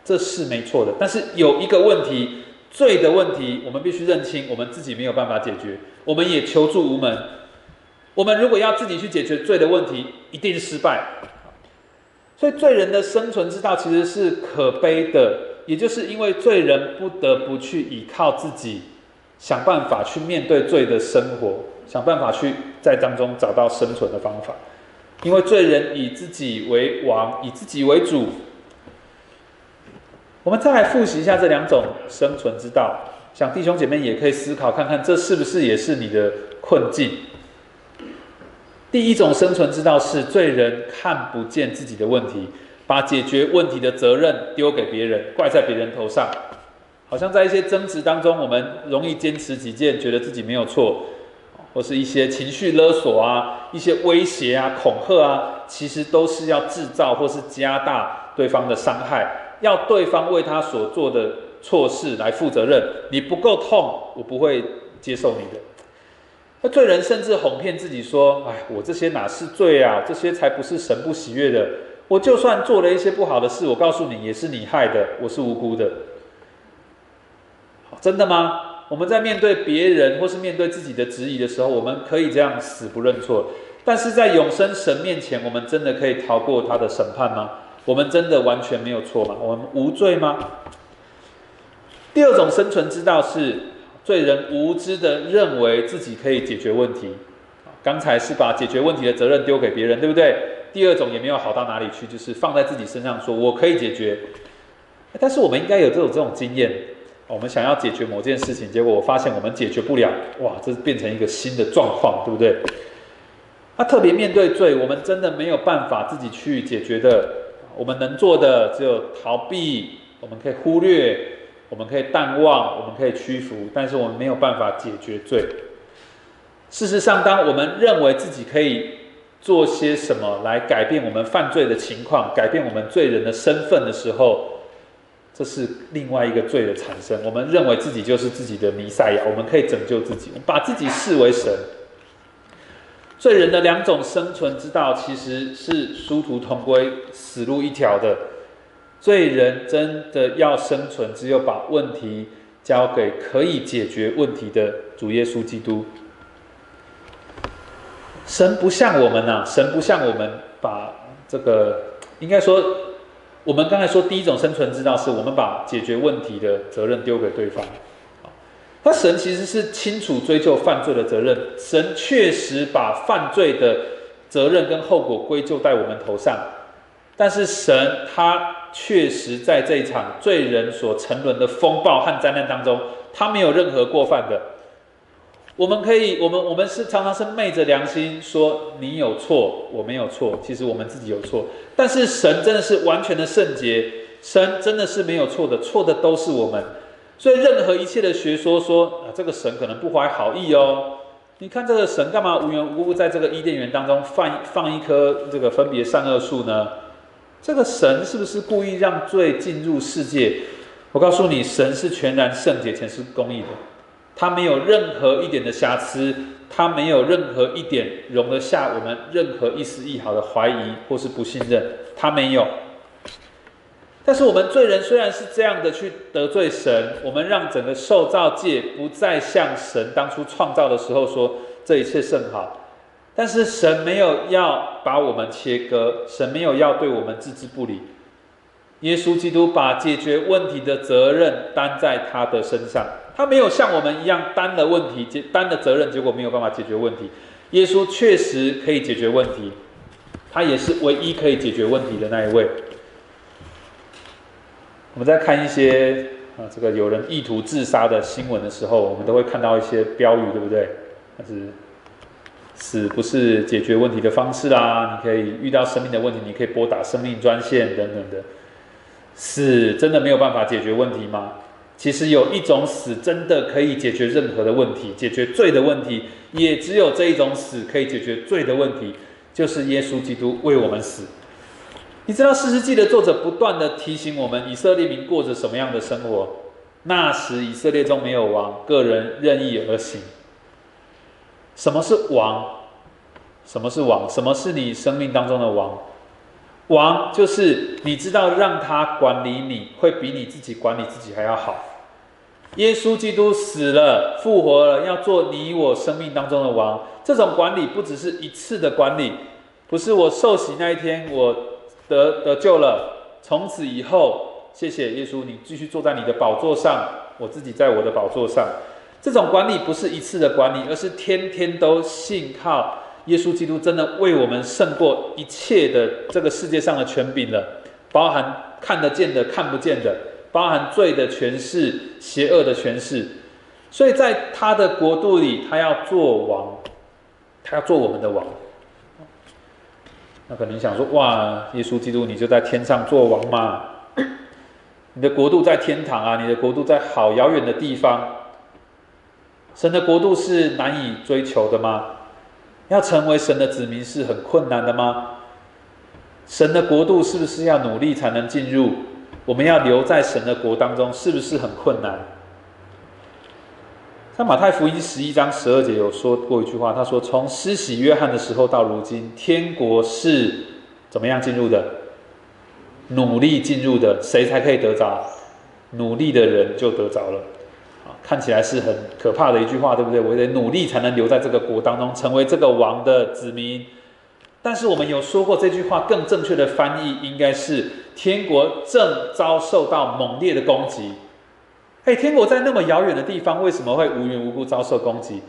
[0.04, 0.94] 这是没错的。
[0.98, 7.16] 但是有一个问题，罪的问题，我们必须认清，我们自己没有办法解决，我们也求助无门。
[8.14, 11.04] 我们如果要自己去解决罪的问题，一定失败。
[12.36, 18.82] 所以罪人的生存之道其实是可悲的，也就是因为罪人不得不去依靠自己，
[19.38, 21.58] 想办法去面对罪的生活。
[21.86, 24.54] 想办法去在当中找到生存的方法，
[25.22, 28.28] 因为罪人以自己为王，以自己为主。
[30.42, 33.00] 我们再来复习一下这两种生存之道，
[33.32, 37.10] 想弟兄姐妹也可以思考看看，这是不是也是你的困境？
[38.92, 42.48] 第一种生存之道是罪人看不见自己的问题，
[42.86, 46.30] 把解决问题的责任丢给别人，怪在别人头上，
[47.08, 51.06] 好像在一些争执当中，我们容易坚持己见，觉得自己没有错。
[51.74, 62.80] 或是一些情绪勒索啊，一些威胁啊、恐吓啊，其实都是要制造或是加大对方的伤害，要对方为他所做的错事来负责任。
[63.10, 64.64] 你不够痛，我不会
[65.00, 65.60] 接受你的。
[66.62, 70.02] 那罪人甚至哄骗自己说：“哎，我这些哪是罪啊？
[70.06, 71.68] 这些才不是神不喜悦的。
[72.08, 75.90] 我就算做了一些不好的事，我告诉你，也是你害的，我是无辜的。”
[78.00, 78.73] 真的吗？
[78.94, 83.46] 我们在面对别人或是面对自己的质疑的时候，我们可以这样死不认错；
[83.84, 87.50] 但是在永生神面前，我们真的可以逃过他的审判吗？
[87.86, 89.34] 我们真的完全没有错吗？
[89.40, 90.38] 我们无罪吗？
[92.14, 93.62] 第二种生存之道是
[94.04, 97.16] 罪人无知的认为自己可以解决问题。
[97.82, 100.36] 刚才是把解决问题的责任丢给别人，对不对？
[100.72, 104.20] 第二种也没有好到哪里去，就是放在自己身上，说我可以解决。
[105.18, 106.70] 但是我们应该有这种这种经验。
[107.26, 110.10] 我们想要解决某件事情，结果我发现我们解决不了，
[110.40, 112.56] 哇，这变成一个新的状况，对不对？
[113.76, 117.28] 那特别面对罪，我们真的没有办法自己去解决的。
[117.76, 121.18] 我们能做的只有逃避，我们可以忽略，
[121.70, 125.44] 我们可以淡忘，我们可以屈服，但是我们没有办法解决罪。
[126.70, 128.90] 事实上，当我们认为自己可以
[129.40, 134.53] 做些什么来改变我们犯罪的情况，改变我们罪人的身份的时候，
[135.36, 137.20] 这是另外一个罪的产生。
[137.24, 141.52] 我们认为自己就是自己的弥赛亚，我们可以拯救自己，把自己视为神。
[143.18, 148.16] 罪人的两种生存之道其实是殊途同归、死路一条的。
[149.00, 152.28] 罪人真的要生存，只有把问题
[152.62, 155.84] 交给可以解决问题的主耶稣基督。
[158.24, 160.92] 神不像我们呐，神不像我们把
[161.26, 161.82] 这个
[162.20, 162.93] 应该说。
[163.44, 167.62] 我们刚才说，第一种生存之道是我们把解决问题的责任丢给对方。
[168.82, 173.76] 那神其实是清楚追究犯罪的责任，神确实把犯罪的
[174.28, 176.38] 责任跟后果归咎在我们头上。
[177.16, 182.80] 但是神他确实在这场罪人所沉沦的风暴和灾难当中，
[183.12, 184.40] 他没有任何过犯的。
[185.56, 190.36] 我们可以，我们我们是常常是昧着良心说你有错，我没有错。
[190.42, 193.88] 其实我们自己有错，但是神真的是完全的圣洁，
[194.20, 196.62] 神真的是没有错的，错的都是我们。
[197.16, 200.94] 所以任何一切的学说说啊，这个神可能不怀好意哦。
[201.38, 206.68] 你看这个神干嘛无缘无故在这个伊甸园当中放放一棵这个分别善恶树呢？
[207.40, 210.40] 这个神是不是故意让罪进入世界？
[210.90, 213.46] 我告诉你，神是全然圣洁，全是公义的。
[214.16, 216.14] 他没有任何一点的瑕疵，
[216.48, 221.62] 他没有任何一点容得下我们任何一丝一毫的怀疑或是不信任，
[221.96, 222.46] 他没有。
[224.04, 232.68] 但是我们罪人虽然是这样的去得罪神，我们让整个受造界不再像神当初创造的时候说这一切甚好，
[233.14, 237.80] 但是神没有要把我们切割，神没有要对我们置之不理。
[238.80, 242.86] 耶稣基督把解决问题的责任担在他的身上。
[243.16, 247.10] 他没有像我们一样担了问题，担了责任，结果没有办法解决问题。
[247.50, 249.52] 耶稣确实可以解决问题，
[250.32, 252.48] 他也是唯一可以解决问题的那一位。
[254.94, 256.06] 我们在看一些
[256.36, 260.68] 啊，这个有人意图自杀的新闻的时候，我们都会看到一些标语，对不对？
[261.16, 261.52] 但是
[262.56, 264.98] 死不是解决问题的方式啦。
[264.98, 268.24] 你可以遇到生命的问题，你可以拨打生命专线等等的。
[269.14, 271.34] 死真的没有办法解决问题吗？
[271.76, 278.94] 其实有一种死真的可以解决任何的问题，解决罪的问题，也只有这一种死可以解决罪的问题，
[279.34, 281.06] 就是耶稣基督为我们死。
[282.06, 286.36] 你知道《四世纪》的作者不断的提醒我们，以色列民过着什么样的生活？
[286.84, 290.02] 那时以色列中没有王，个人任意而行。
[291.56, 292.60] 什么是王？
[293.46, 294.08] 什么是王？
[294.08, 295.78] 什么是你生命当中的王？
[296.68, 301.56] 王就是你知道，让他管理你会比你自己管理自己还要好。
[302.56, 306.80] 耶稣基督死了，复活了，要做你我生命当中的王。
[307.02, 309.12] 这种管理不只是一次的管理，
[309.68, 311.34] 不是我受洗那一天我。
[311.86, 316.88] 得得救了，从此以后，谢谢耶稣，你继续坐在你的宝座上，
[317.18, 318.48] 我自己在我的宝座上。
[319.02, 327.60] 这种管理不是一次的管理，而是天天都信靠耶稣基督，真的为我们胜过一切的这个世界上的权柄了，
[327.92, 329.94] 包含看得见的、看不见的，
[330.32, 333.06] 包含罪的权势、邪恶的权势。
[333.70, 336.58] 所以在他的国度里，他要做王，
[337.42, 338.24] 他要做我们的王。
[340.28, 343.64] 那可能想说，哇，耶稣基督，你就在天上做王嘛？
[344.94, 348.08] 你的国度在天堂啊，你的国度在好遥远的地方。
[349.54, 351.93] 神的国度是难以追求的吗？
[352.68, 355.10] 要成为神的子民是很困难的吗？
[356.26, 358.72] 神的国度是不是要努力才能进入？
[359.26, 361.98] 我们要留在神的国当中，是不是很困难？
[364.16, 370.32] 在马太福音十一章十二节有说过一句话，他说：“从施洗约翰的时候到如今，天国是
[370.88, 371.64] 怎么样进入的？
[372.88, 375.04] 努力进入的，谁才可以得着？
[375.72, 377.20] 努力的人就得着了。
[378.06, 379.98] 看起来是很可怕的一句话，对不对？
[379.98, 383.64] 我得努力才能留在这个国当中，成为这个王的子民。
[384.42, 387.64] 但是我们有说过这句话更正确的翻译应该是：
[387.96, 390.92] 天国正遭受到猛烈的攻击。”
[391.86, 395.22] 哎，天国在那么遥远的地方，为什么会无缘无故遭受攻击？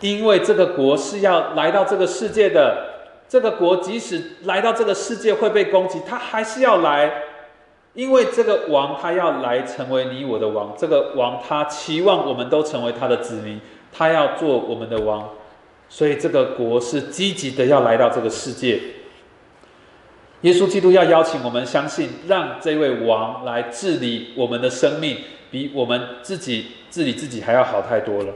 [0.00, 2.94] 因为这个国是要来到这个世界的。
[3.26, 7.10] 这个国即使来到这个世界会被攻击，他还是要来，
[7.94, 10.74] 因为这个王他要来成为你我的王。
[10.76, 13.60] 这个王他期望我们都成为他的子民，
[13.92, 15.30] 他要做我们的王，
[15.88, 18.80] 所以这个国是积极的要来到这个世界。
[20.42, 25.16] 耶稣基督要邀请我们相信，让这位王来治理我们的生命。
[25.50, 28.32] 比我们自己治理自己还要好太多了。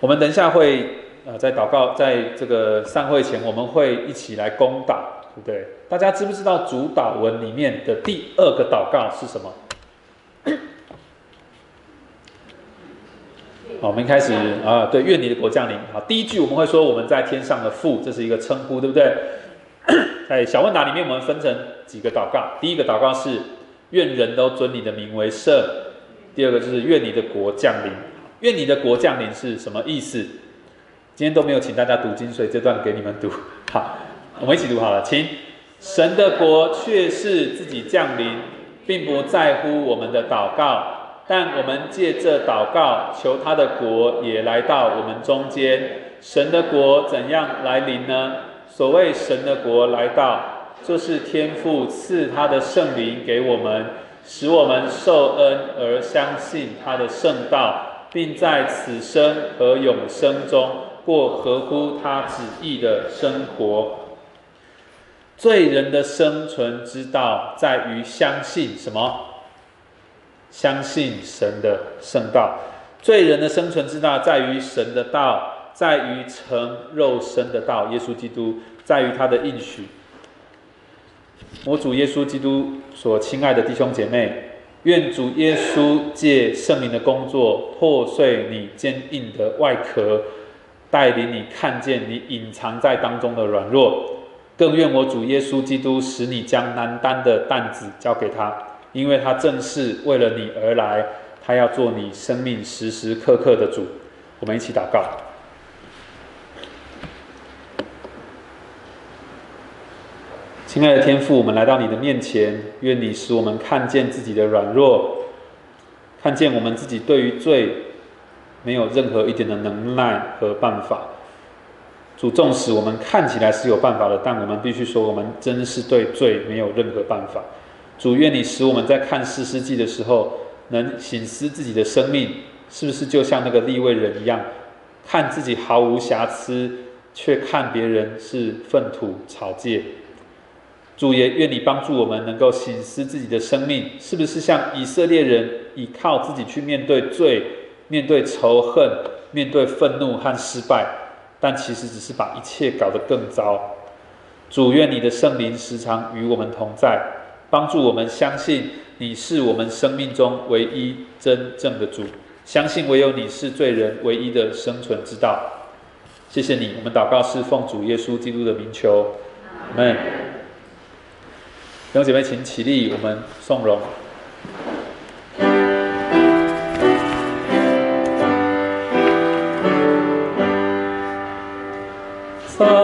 [0.00, 5.66] 我们等一下会呃，在祷告，在这个散会前，我们会一起来攻打，对不对？
[5.88, 9.52] 大家知不知道主导文里面的第二个祷告是什么？
[13.80, 14.32] 好，我们开始
[14.64, 15.76] 啊，对，愿你的国降临。
[15.92, 19.12] 好，第一句我们会说我们在天上的父，这是一个称呼，对不对？
[20.28, 21.54] 在 小问答里面，我们分成
[21.86, 22.58] 几个祷告。
[22.60, 23.40] 第一个祷告是。
[23.90, 25.54] 愿人都尊你的名为圣。
[26.34, 27.92] 第二个就是愿你的国降临。
[28.40, 30.18] 愿你的国降临是什么意思？
[31.14, 33.30] 今天都没有请大家读经，所以这段给你们读。
[33.70, 33.98] 好，
[34.40, 35.26] 我们一起读好了，请。
[35.78, 38.38] 神的国却是自己降临，
[38.84, 40.82] 并不在乎我们的祷告，
[41.28, 46.16] 但我们借这祷告，求他的国也来到我们中间。
[46.20, 48.32] 神的国怎样来临呢？
[48.66, 50.40] 所谓神的国来到。
[50.82, 53.86] 就是天父赐他的圣灵给我们，
[54.26, 60.68] 使我们受恩而相信他的圣道，并在此生和永生中
[61.06, 64.00] 过合乎他旨意的生活。
[65.36, 69.20] 罪人的生存之道在于相信什么？
[70.50, 72.58] 相信神的圣道。
[73.02, 79.88] 罪人的生存之道在于神的道，在于成肉身的道，耶稣基督，在于他的应许。
[81.64, 84.50] 我主耶稣基督所亲爱的弟兄姐妹，
[84.84, 90.22] 愿主耶稣借圣灵的工作破碎你坚硬的外壳，
[90.90, 94.13] 带领你看见你隐藏在当中的软弱。
[94.56, 98.56] 更愿我主耶稣基督使你将难担的担子交给他，
[98.92, 101.04] 因为他正是为了你而来，
[101.44, 103.84] 他要做你生命时时刻刻的主。
[104.38, 105.02] 我们一起祷告。
[110.66, 115.18] 亲爱的天父，我们来到你的面前，愿你使我们看见自己的软弱，
[116.22, 117.76] 看见我们自己对于罪
[118.62, 121.08] 没有任何一点的能耐和办法。
[122.16, 127.42] 主，纵使我们看起来是有办法的，但我们必须说，我们真是对罪没有任何办法。
[127.98, 130.32] 主，愿你使我们在看四世纪的时候，
[130.68, 132.30] 能醒思自己的生命
[132.70, 134.40] 是不是就像那个立位人一样，
[135.06, 136.70] 看自己毫无瑕疵，
[137.12, 139.84] 却看别人是粪土草芥。
[140.96, 147.42] 主也愿你帮助我们，能够醒思自己的生命是不是像以色列人，依靠自己去面对罪、
[147.88, 148.88] 面对仇恨、
[149.32, 150.86] 面对愤怒和失败，
[151.44, 153.76] 但其实只是把一切搞得更糟。
[154.48, 157.02] 主愿你的圣灵时常与我们同在，
[157.50, 162.04] 帮助我们相信你是我们生命中唯一真正的主，
[162.46, 165.38] 相信唯有你是罪人唯一的生存之道。
[166.30, 169.16] 谢谢你，我们祷告是奉主耶稣基督的名求，
[169.70, 169.94] 阿门。
[169.94, 170.00] 弟
[171.92, 173.78] 兄姐妹，请起立，我们颂荣。
[182.56, 182.83] さ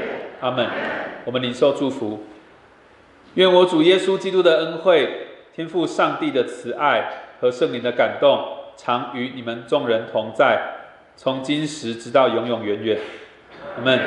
[0.41, 0.67] 阿门，
[1.23, 2.23] 我们领受祝福，
[3.35, 10.59] 愿我主耶稣基督的恩惠，天赋上帝的慈爱和圣灵的感动，常与你们众人同在，
[11.15, 12.99] 从今时直到永永远远。
[13.77, 13.99] 阿门。